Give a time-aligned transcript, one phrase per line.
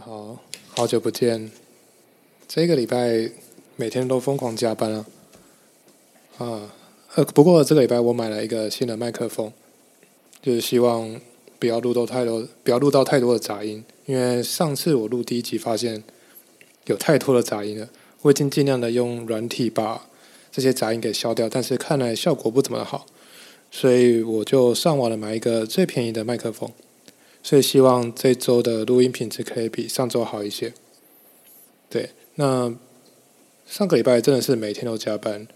[0.00, 0.38] 好，
[0.70, 1.50] 好久不见。
[2.48, 3.30] 这个礼拜
[3.76, 5.06] 每天都疯狂加班啊！
[6.38, 6.72] 啊，
[7.16, 9.52] 呃，不过这个礼拜我买了一个新的麦克风，
[10.40, 11.20] 就是希望
[11.58, 13.84] 不要录到太多，不要录到太多的杂音。
[14.06, 16.02] 因为上次我录第一集发现
[16.86, 17.88] 有太多的杂音了，
[18.22, 20.06] 我已经尽量的用软体把
[20.50, 23.04] 这些杂音给消掉，但是看来效果不怎么好，
[23.70, 26.72] 所以我就上网了买一个最便宜的麦克风。
[27.42, 30.74] 所以希望这周的录音品质可以比上周好一些。
[31.88, 32.72] 对，那
[33.66, 35.48] 上个礼拜真的是每天都加班，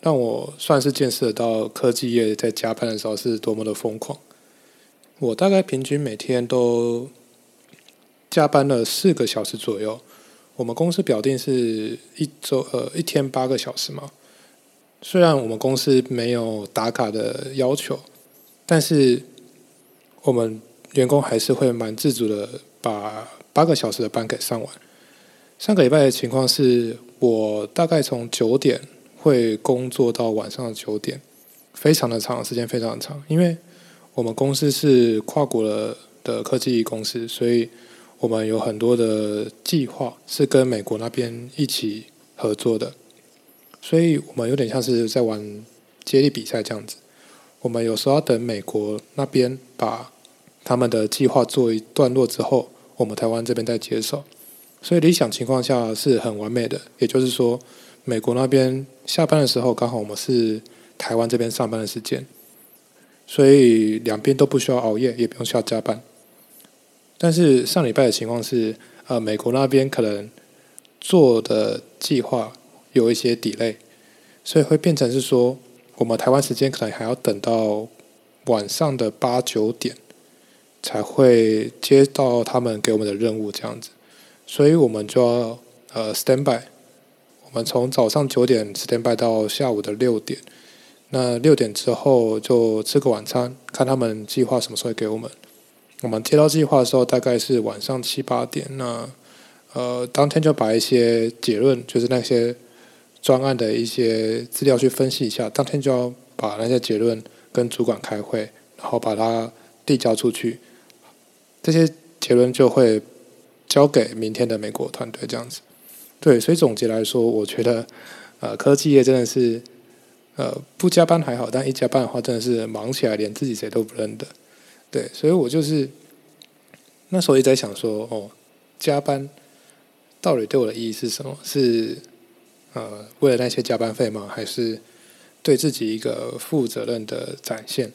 [0.00, 4.18] 让我算是见识到科技业在加班的时候是多么的疯狂。
[5.18, 7.08] 我大概平均每天都
[8.28, 10.00] 加班了四个小时左右。
[10.56, 14.10] 我们公司表定是一周呃一天八个小时嘛，
[15.00, 17.98] 虽然我们公司没有打卡的要求，
[18.66, 19.22] 但是
[20.22, 20.60] 我们。
[20.92, 22.48] 员工还是会蛮自主的，
[22.80, 24.68] 把八个小时的班给上完。
[25.58, 28.80] 上个礼拜的情况是我大概从九点
[29.18, 31.20] 会工作到晚上九点，
[31.74, 33.22] 非常的长时间，非常的长。
[33.28, 33.56] 因为
[34.14, 37.68] 我们公司是跨国的的科技公司，所以
[38.18, 42.04] 我们有很多的计划是跟美国那边一起
[42.36, 42.92] 合作的，
[43.80, 45.64] 所以我们有点像是在玩
[46.04, 46.96] 接力比赛这样子。
[47.60, 50.10] 我们有时候要等美国那边把
[50.62, 54.24] 他们的计划做一段落之后，我们台湾这边再接手，
[54.82, 56.80] 所以理想情况下是很完美的。
[56.98, 57.58] 也就是说，
[58.04, 60.60] 美国那边下班的时候，刚好我们是
[60.98, 62.26] 台湾这边上班的时间，
[63.26, 66.02] 所以两边都不需要熬夜，也不用需要加班。
[67.18, 70.30] 但是上礼拜的情况是，呃，美国那边可能
[71.00, 72.52] 做的计划
[72.92, 73.76] 有一些 delay，
[74.44, 75.58] 所以会变成是说，
[75.96, 77.88] 我们台湾时间可能还要等到
[78.46, 79.96] 晚上的八九点。
[80.82, 83.90] 才会接到他们给我们的任务这样子，
[84.46, 85.58] 所以我们就要
[85.92, 86.62] 呃 stand by。
[87.52, 90.38] 我们从早上九点 stand by 到下午的六点，
[91.10, 95.30] 那六点之后就吃个晚餐，看他们计划什么时候给我们。
[96.02, 99.08] 我们接到计划的时候大概是晚上七八点，那
[99.74, 102.54] 呃当天就把一些结论，就是那些
[103.20, 107.22] 专案的一些资料去分析一下，当天就要把那些结论
[107.52, 109.52] 跟主管开会，然后把它
[109.84, 110.58] 递交出去。
[111.62, 113.00] 这些结论就会
[113.68, 115.60] 交给明天的美国团队这样子，
[116.18, 117.86] 对，所以总结来说，我觉得，
[118.40, 119.62] 呃，科技业真的是，
[120.36, 124.26] 呃，不加班还好，但一加班的话，真的是忙起来连自己谁都不认得，
[124.90, 125.88] 对，所以我就是
[127.10, 128.30] 那时候一直在想说，哦，
[128.78, 129.28] 加班
[130.20, 131.38] 到底对我的意义是什么？
[131.42, 131.96] 是
[132.72, 134.28] 呃，为了那些加班费吗？
[134.32, 134.80] 还是
[135.42, 137.92] 对自己一个负责任的展现？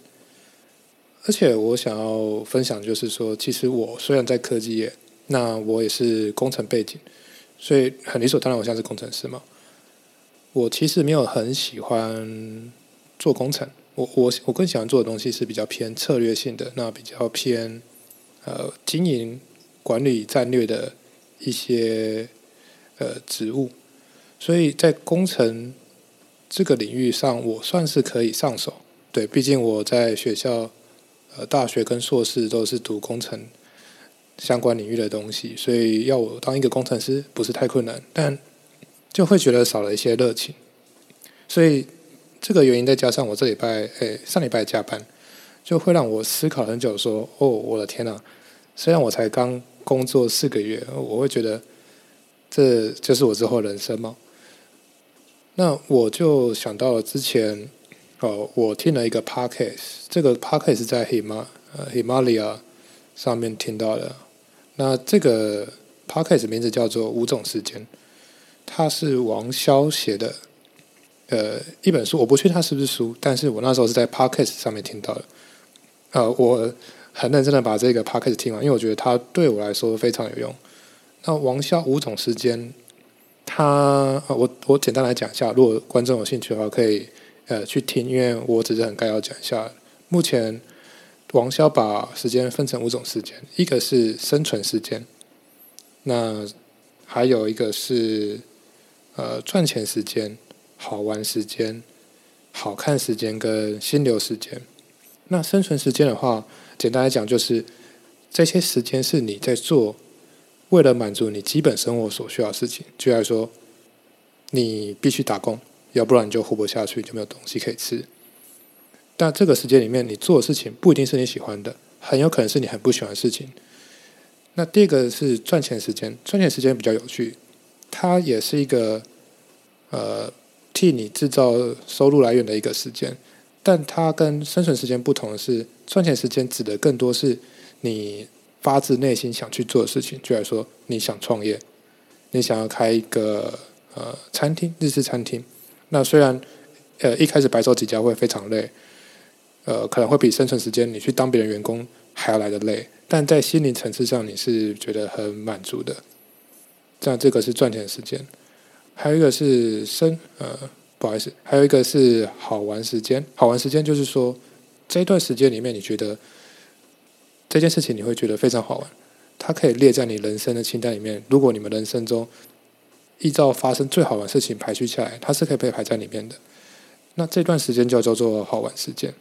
[1.28, 4.94] 而且我想要分享，就是说，其实我虽然在科技业，
[5.28, 7.00] 那我也是工程背景，
[7.58, 9.42] 所以很理所当然，我像是工程师嘛。
[10.54, 12.72] 我其实没有很喜欢
[13.18, 17.82] 做工程，我我我更喜欢做的东西是比较偏策略性的，那比较偏
[18.44, 19.40] 呃经营
[19.82, 20.94] 管理战略的
[21.40, 22.30] 一些
[23.00, 23.72] 呃职务。
[24.40, 25.74] 所以在工程
[26.48, 28.76] 这个领域上，我算是可以上手。
[29.12, 30.70] 对，毕竟我在学校。
[31.38, 33.46] 呃，大学跟硕士都是读工程
[34.38, 38.38] 相关领域的东西，所以要我当一个工程师不是太困难，但
[39.12, 40.56] 就会觉得少了一些热情。
[41.48, 41.86] 所以
[42.40, 45.06] 这个原因再加上我这礼拜，诶，上礼拜加班，
[45.64, 48.22] 就会让我思考很久，说：哦，我的天呐！
[48.76, 51.62] 虽然我才刚工作四个月，我会觉得
[52.50, 54.16] 这就是我之后人生吗？
[55.56, 57.70] 那我就想到了之前。
[58.22, 61.44] 哦，我听了一个 podcast，这个 podcast 在 Hima
[61.76, 62.56] 呃 Himalaya
[63.14, 64.16] 上面听到的。
[64.78, 65.68] 那这个
[66.08, 67.82] podcast 名字叫做《五种时间》，
[68.66, 70.34] 它是王潇写的，
[71.28, 72.18] 呃，一本书。
[72.18, 75.26] 我不确定它是不是书，但是我那时候是在 podcast 上面听到的。
[76.12, 76.74] 呃，我
[77.12, 80.56] 很认真的把这个 podcast 听完，因为我觉得它对我来说非常有用。
[81.26, 82.58] 那王潇《五种时间》，
[83.46, 87.10] 它我我简单来讲一下，如果观众有兴趣的话，可以。
[87.48, 89.72] 呃，去听，因为我只是很概要讲一下。
[90.10, 90.62] 目前
[91.34, 95.06] 王潇把时间分成五种时间，一个是生存时间，
[96.04, 96.48] 那
[97.06, 98.40] 还有一个是
[99.16, 100.38] 呃赚钱时间、
[100.78, 101.84] 好玩时间、
[102.52, 104.62] 好看时间跟心流时间。
[105.28, 106.46] 那生存时间的话，
[106.78, 107.66] 简单来讲就是
[108.32, 109.96] 这些时间是你在做
[110.70, 113.50] 为了满足你基本生活所需要的事情，就来说
[114.52, 115.60] 你必须打工。
[116.00, 118.06] 要不然你就活不下去，就没有东西可以吃。
[119.18, 123.50] 但这个时间里面，你做的事情不一定是你喜欢的，很有可能是你很不喜欢的事情。
[124.56, 127.36] 那第二个是赚钱时间，赚钱时间比较有趣，
[127.90, 129.02] 它也是一个
[129.90, 130.32] 呃
[130.74, 131.54] 替你制造
[131.88, 133.16] 收入来源的一个时间，
[133.64, 137.38] 但它跟生存时间不同的是，赚钱时间指的更多是
[137.82, 138.28] 你
[138.62, 141.58] 发自内心想去做的事情，就来说你想创业，
[142.32, 143.58] 你想要开一个
[143.94, 145.44] 呃餐厅，日式餐厅，
[145.90, 146.40] 那虽然
[147.00, 148.70] 呃一开始白手起家会非常累，
[149.66, 152.88] 呃可能会比生存时间你去当别人员工还要来的累。
[153.08, 155.96] 但在心灵层次上，你是觉得很满足的。
[157.00, 158.20] 这样，这个是赚钱时间，
[158.96, 160.58] 还有一个是生呃，
[160.98, 163.24] 不好意思，还有一个是好玩时间。
[163.36, 164.36] 好玩时间就是说，
[164.88, 166.18] 这一段时间里面，你觉得
[167.48, 168.90] 这件事情你会觉得非常好玩，
[169.38, 171.22] 它可以列在你人生的清单里面。
[171.30, 172.28] 如果你们人生中
[173.20, 176.36] 依照发生最好玩事情排序下来，它是可以被排在里面的。
[177.16, 179.14] 那这段时间就叫做好玩时间。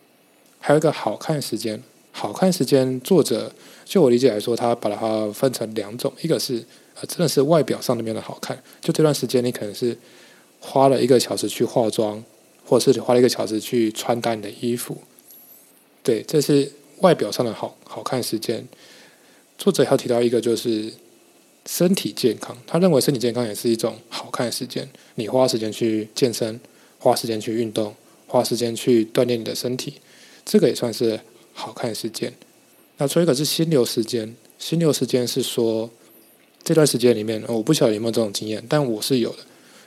[0.59, 1.83] 还有一个好看时间。
[2.17, 3.53] 好看时间，作者
[3.85, 6.65] 就我理解来说，他把它分成两种，一个是
[6.95, 9.99] 呃，真的是外表上面的好看，就这段时间你可能是
[10.61, 12.23] 花了一个小时去化妆，
[12.65, 14.97] 或者是花了一个小时去穿搭你的衣服，
[16.05, 16.71] 对，这是
[17.01, 18.65] 外表上的好好看时间。
[19.59, 20.93] 作者还提到一个就是
[21.67, 26.61] 身体健康，他认为身体健康也是一种好看的时间，你花时间去健身，
[26.99, 27.95] 花时间去运动，
[28.27, 29.95] 花时间去锻炼你的身体，
[30.45, 31.21] 这个也算是。
[31.57, 32.33] 好看时间，
[32.97, 34.35] 那最后一个是心流时间。
[34.59, 35.89] 心流时间是说
[36.65, 39.37] 这段时间里面，我不晓得有没有这种经验，但我是有的。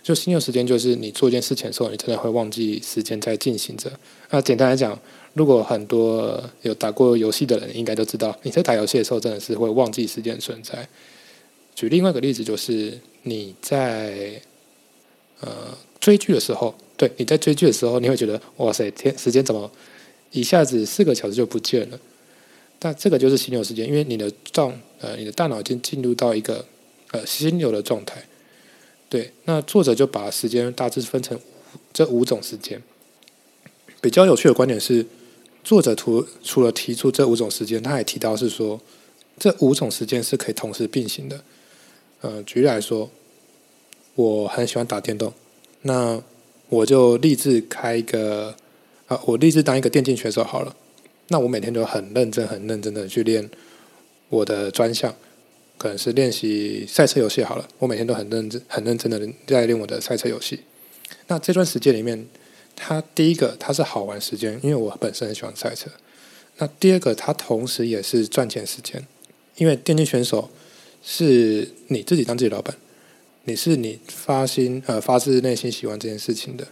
[0.02, 3.92] 就心流时间，就是你做一件事情的时候，你真的会忘记时间在进行着。
[4.30, 4.98] 那简单来讲，
[5.34, 10.88] 如果很多有打过游戏的人，应该都知道，你在打游戏的时候，真的是会忘记时间存在。
[11.78, 14.42] 举另外一个例子，就是你在
[15.42, 19.72] 呃追剧的时候，对，你在追剧的时候，你会觉得哇塞，天，时间怎么？
[20.32, 22.00] 一下子四个小时就不见了，
[22.80, 26.66] 但这个就是心流时间，因为你的状呃，你的大脑已经进入到一个
[27.12, 28.26] 呃心流的状态。
[29.08, 31.40] 对，那作者就把时间大致分成
[31.94, 32.82] 这五种时间。
[34.02, 35.06] 比较有趣的观点是，
[35.64, 38.82] 作者除除了提出这五种时间，他还提到是说，
[39.38, 41.44] 这五种时间是可以同时并行的。
[42.22, 43.10] 呃，举例来说，
[44.16, 45.34] 我很喜欢打电动，
[45.82, 46.22] 那
[46.70, 48.56] 我就立志开一个。
[49.08, 50.76] 啊，我立志当一个电竞选手好了。
[51.30, 53.50] 那我每天都很认真、很认真的去练
[54.28, 55.16] 我的专项，
[55.78, 57.66] 可能是练习赛车游戏好了。
[57.80, 60.60] 我每天都很认真、很认真的在练我的赛车游戏。
[61.28, 62.28] 那这段时间里面，
[62.76, 65.90] 它第一个它是好玩时间，因为我本身很喜欢赛车。
[66.58, 69.08] 那第二个，它同时也是赚钱时间，
[69.56, 70.50] 因为电竞选手
[71.04, 72.76] 是你自己当自己老板，
[73.46, 76.68] 你是你发心呃发自内心喜欢这件事情的。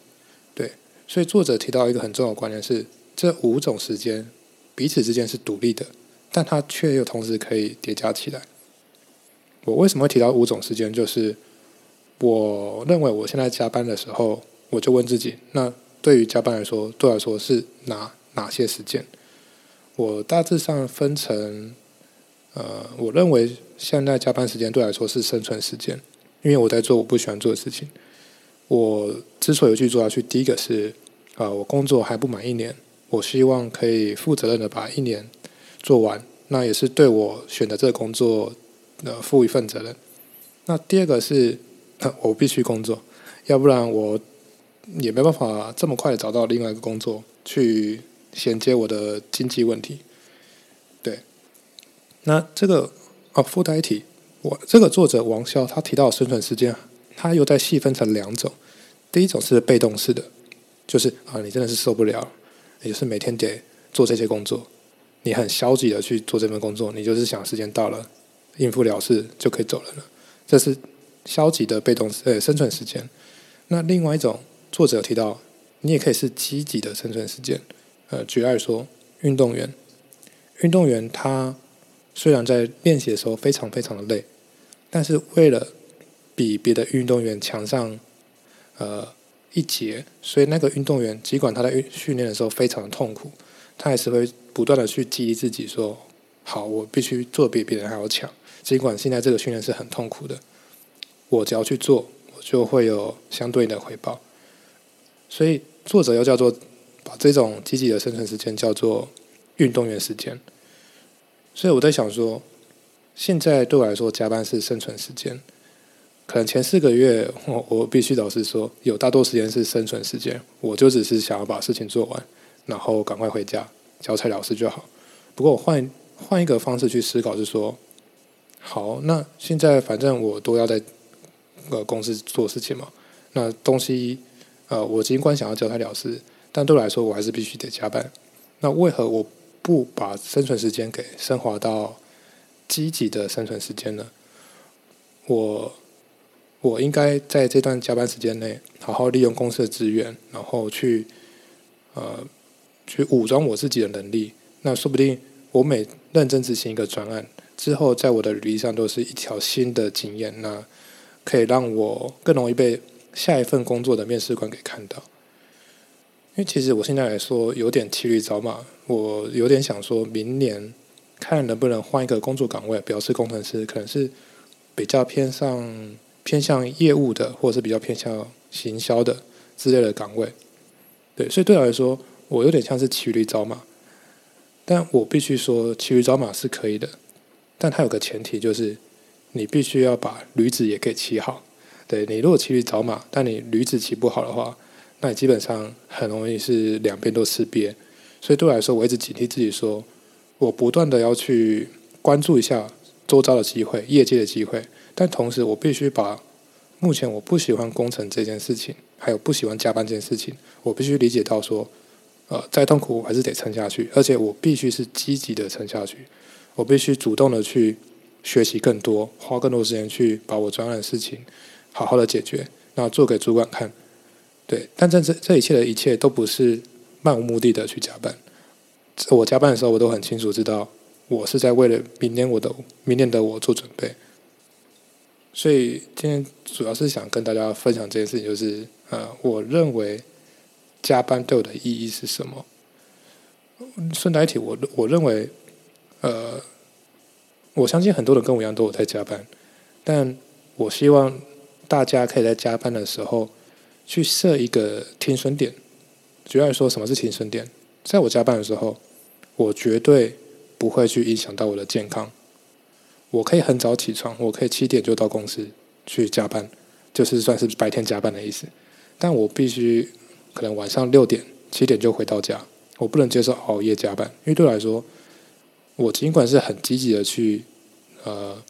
[0.54, 0.72] 对
[1.08, 2.86] 所以作者提到一个很重要的观念是，
[3.16, 4.30] 这五种时间
[4.74, 5.86] 彼此之间是独立的，
[6.32, 8.42] 但它却又同时可以叠加起来。
[9.66, 10.92] 我为什么会提到五种时间？
[10.92, 11.36] 就是
[12.20, 19.06] 我认为我现在加班的时候，我就问自己：那对于加班来说，对我来说是哪哪些时间？
[19.96, 21.74] 我大致上分成，
[22.56, 26.00] 呃，我认为现在加班时间对我来说是生存时间，
[26.42, 27.88] 因为我在做我不喜欢做的事情。
[28.68, 30.92] 我之所以去做下去，第一个是
[31.36, 32.76] 啊，我工作还不满一年，
[33.10, 35.30] 我希望可以负责任的把一年
[35.84, 38.52] 做完，那也是对我选择这个工作
[39.04, 39.96] 呃负一份责任。
[40.66, 41.58] 那第二个是
[42.22, 43.02] 我必须工作，
[43.46, 44.20] 要不然我
[45.02, 48.00] 也没办法这么快找到另外一个工作去
[48.34, 50.00] 衔接我的经济问题。
[52.26, 52.92] 那这个
[53.34, 54.04] 哦附带一提，
[54.44, 56.76] 我这个作者王潇他提到生存时间。
[57.18, 58.52] 他又再细分成两种，
[59.10, 60.22] 第一种是被动式的，
[60.86, 62.28] 就是啊，你真的是受不了，
[62.82, 63.62] 也就是每天得
[63.94, 64.68] 做这些工作，
[65.24, 68.10] 你很消极的去做这份工作，你就是想时间到了，
[68.58, 70.06] 应付了事就可以走人了，
[70.46, 70.76] 这是
[71.24, 73.10] 消极的被动呃生存时间。
[73.70, 75.40] 那另外一种作者提到，
[75.80, 77.62] 你也可以是积极的生存时间。
[78.10, 78.86] 呃，举例说，
[79.22, 79.74] 运动员，
[80.64, 81.56] 运动员他
[82.16, 84.26] 虽然在练习的时候非常非常的累，
[84.90, 85.68] 但是为了
[86.34, 88.00] 比别的运动员强上，
[88.78, 89.08] 呃，
[89.54, 93.30] 一截，所以那个运动员尽管他在训训练的时候非常的痛苦，
[93.78, 95.98] 他还是会不断的去激励自己说
[96.44, 98.30] ：“好，我必须做比别人还要强。
[98.64, 100.40] 尽管现在这个训练是很痛苦的，
[101.30, 104.22] 我只要去做，我就会有相对的回报。”
[105.28, 106.56] 所以作者又叫做
[107.04, 109.10] 把这种积极的生存时间叫做
[109.58, 110.40] 运动员时间。
[111.56, 112.42] 所以我在想说，
[113.16, 115.40] 现在对我来说加班是生存时间。
[116.28, 122.26] 可能前四个月，我我必须老实说，有大多时间是生存时间，我就只是想要把事情做完，
[122.66, 123.66] 然后赶快回家
[124.00, 124.84] 交差了事就好。
[125.34, 127.78] 不过我换换一个方式去思考，是说，
[128.60, 130.82] 好，那现在反正我都要在
[131.70, 132.88] 呃公司做事情嘛，
[133.34, 134.18] 那东西
[134.68, 136.20] 呃我尽管想要交差了事，
[136.52, 138.12] 但对我来说我还是必须得加班。
[138.62, 139.26] 那为何我
[139.66, 141.98] 不把生存时间给升华到
[142.68, 144.12] 积极的生存时间呢？
[145.26, 145.74] 我
[146.62, 151.08] 我应该在这段加班时间内，好好利用公司的资源，然后去
[151.96, 152.20] 呃
[152.86, 154.34] 去武装我自己的能力。
[154.62, 155.20] 那说不定
[155.52, 157.26] 我每认真执行一个专案。
[157.58, 160.64] 之后，在我的履历上都是一条新的经验，那
[161.24, 162.80] 可以让我更容易被
[163.16, 165.02] 下一份工作的面试官给看到。
[166.36, 170.74] 因为其实我现在来说有点骑驴找马，我有点想说明年
[171.18, 174.10] 看能不能换一个工作岗位，表示工程师可能是
[174.76, 179.24] 比较偏向偏向业务的，或者是比较偏向行销的
[179.56, 180.34] 之类的岗位。
[181.16, 183.62] 对，所以对我来说，我有点像是骑驴找马，
[184.66, 186.90] 但我必须说骑驴找马是可以的。
[187.58, 188.76] 但它有个前提，就是
[189.32, 191.44] 你必须要把驴子也给骑好。
[191.88, 194.58] 对你如果骑驴找马，但你驴子骑不好的话，
[195.02, 197.74] 那你基本上很容易是两边都吃瘪。
[198.22, 199.84] 所以对我来说，我一直警惕自己，说
[200.38, 201.70] 我不断的要去
[202.02, 202.68] 关注一下
[203.08, 204.64] 周遭的机会、业界的机会，
[204.96, 206.20] 但同时我必须把
[206.80, 210.34] 目前我不喜欢工程这件事情，还有不喜欢加班这件事情，
[210.64, 211.70] 我必须理解到说，
[212.28, 216.00] 呃，再痛苦我还是得撑下去，而且我必须是积极的撑下去。
[216.56, 217.78] 我必须主动的去
[218.24, 221.20] 学习更多，花更多时间去把我专案的事情
[221.72, 223.72] 好好的解决，那做给主管看。
[224.48, 226.62] 对，但这这这一切的一切都不是
[227.02, 228.16] 漫无目的的去加班。
[229.10, 230.70] 我加班的时候，我都很清楚知道，
[231.08, 233.96] 我是在为了明年我的明年的我做准备。
[235.34, 240.02] 所以今天主要是想跟大家分享这件事情，就是呃，我认为
[240.82, 242.46] 加班对我的意义是什么？
[243.94, 245.30] 顺带一提，我我认为。
[246.02, 246.40] 呃，
[247.56, 249.26] 我相信很多人跟我一样都有在加班，
[249.84, 250.16] 但
[250.56, 251.20] 我希望
[251.68, 253.28] 大家可以在加班的时候
[253.86, 255.54] 去设一个停损点。
[256.26, 257.50] 主要来说，什么是停损点？
[257.84, 258.78] 在我加班的时候，
[259.36, 260.16] 我绝对
[260.58, 262.12] 不会去影响到我的健康。
[263.12, 265.48] 我可以很早起床，我可以七点就到公司
[265.86, 266.50] 去加班，
[266.94, 268.48] 就是算是白天加班的意思。
[268.98, 269.92] 但我必须
[270.34, 272.46] 可能晚上六点、七点就回到家，
[272.78, 274.84] 我不能接受熬夜加班，因为对我来说。
[275.78, 277.44] 我尽管是很积极的去，
[278.06, 278.42] 呃，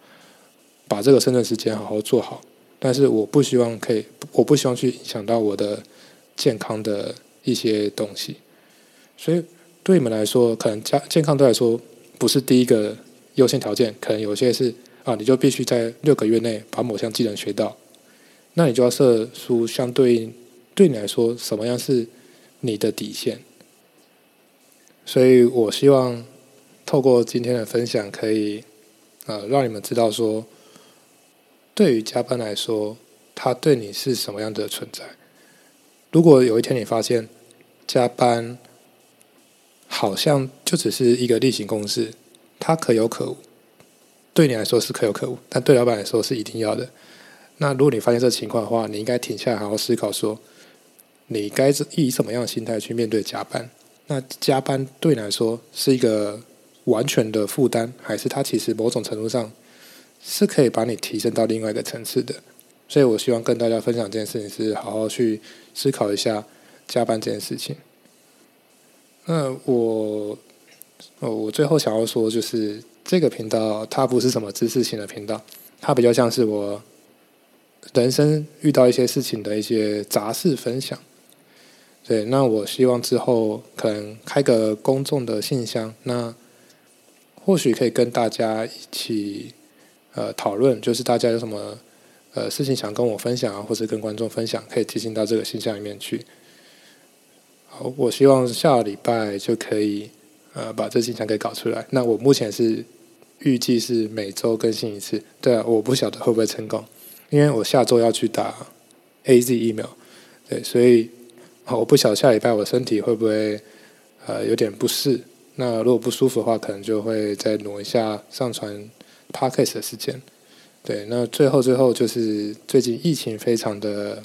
[0.88, 2.40] 把这个生存时间好好做好，
[2.86, 5.82] 但是我不希望可以，我不希望去影响到我的
[6.36, 8.36] 健康的一些东西。
[9.18, 9.44] 所以
[9.82, 11.82] 对你们来说，可能健健康对来说
[12.20, 12.96] 不是第一个
[13.34, 14.72] 优先条件，可能有些是
[15.04, 17.76] 啊，你就必须在六个月内把某项技能学到，
[18.54, 20.32] 那你就要设出相对应
[20.76, 22.06] 对你来说什么样是
[22.60, 23.40] 你的底线。
[25.08, 26.24] 所以我希望。
[26.88, 28.64] 透过今天的分享，可以
[29.26, 30.46] 呃让你们知道说，
[31.76, 32.98] 对于加班来说，
[33.36, 35.04] 它对你是什么样的存在。
[36.12, 37.30] 如果有一天你发现
[37.86, 38.58] 加班
[39.88, 42.14] 好像就只是一个例行公事，
[42.60, 43.38] 它可有可无，
[44.34, 46.90] 对你来说是可有可无，但对老板来说是一定要的。
[47.58, 50.40] 那如果你发现这情况的话，你应该停下来好好思考，说
[51.28, 53.70] 你该以什么样的心态去面对加班？
[54.08, 56.42] 那加班对你来说是一个。
[56.86, 59.52] 完全的负担，还是它其实某种程度上
[60.28, 62.34] 是可以把你提升到另外一个层次的。
[62.88, 65.40] 所以我希望跟大家分享这件事情，是好好去
[65.76, 66.44] 思考一下
[66.88, 67.76] 加班这件事情。
[69.26, 70.38] 那我，
[71.20, 75.40] 哦，我最后想要说，就是这个频道它不是什么知识型的频道，
[75.80, 76.82] 它比较像是我
[77.94, 80.98] 人生遇到一些事情的一些杂事分享。
[82.08, 86.34] 对，那我希望之后可能开个公众的信箱，那。
[87.48, 89.54] 或许可以跟大家一起
[90.16, 91.78] 呃讨论，就是大家有什么
[92.34, 96.26] 呃事情想跟我分享啊，或者跟观众分享，可以提醒到这个信箱里面去。
[97.68, 100.10] 好，我希望下礼拜就可以
[100.54, 101.86] 呃把这信箱给搞出来。
[101.90, 102.84] 那我目前是
[103.40, 106.84] 预计是每周更新一次，对啊，我不晓得会不会成功，
[107.30, 108.56] 因为我下周要去打
[109.26, 109.90] A Z 疫苗，
[110.48, 111.10] 对，所以
[111.66, 113.60] 我不晓得下礼拜我身体会不会
[114.26, 115.20] 呃有点不适。
[115.56, 118.90] 那如果不舒服的话，可能就会再挪一下上传
[119.32, 120.22] podcast 的时间。
[120.84, 124.22] 对，那最后最后就是最近疫情非常的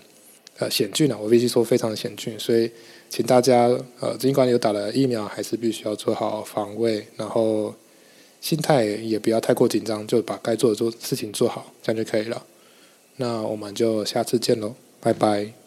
[0.58, 2.70] 呃险峻啊，我必须说非常的险峻，所以
[3.08, 3.66] 请大家
[4.00, 7.74] 呃尽管有打了疫苗，还是必须要做好防卫，然后
[8.42, 12.44] 心态也不要太过紧张，就把该做的做事情做好，这样就可以了。
[13.16, 15.59] 那我们就下次见喽，拜拜。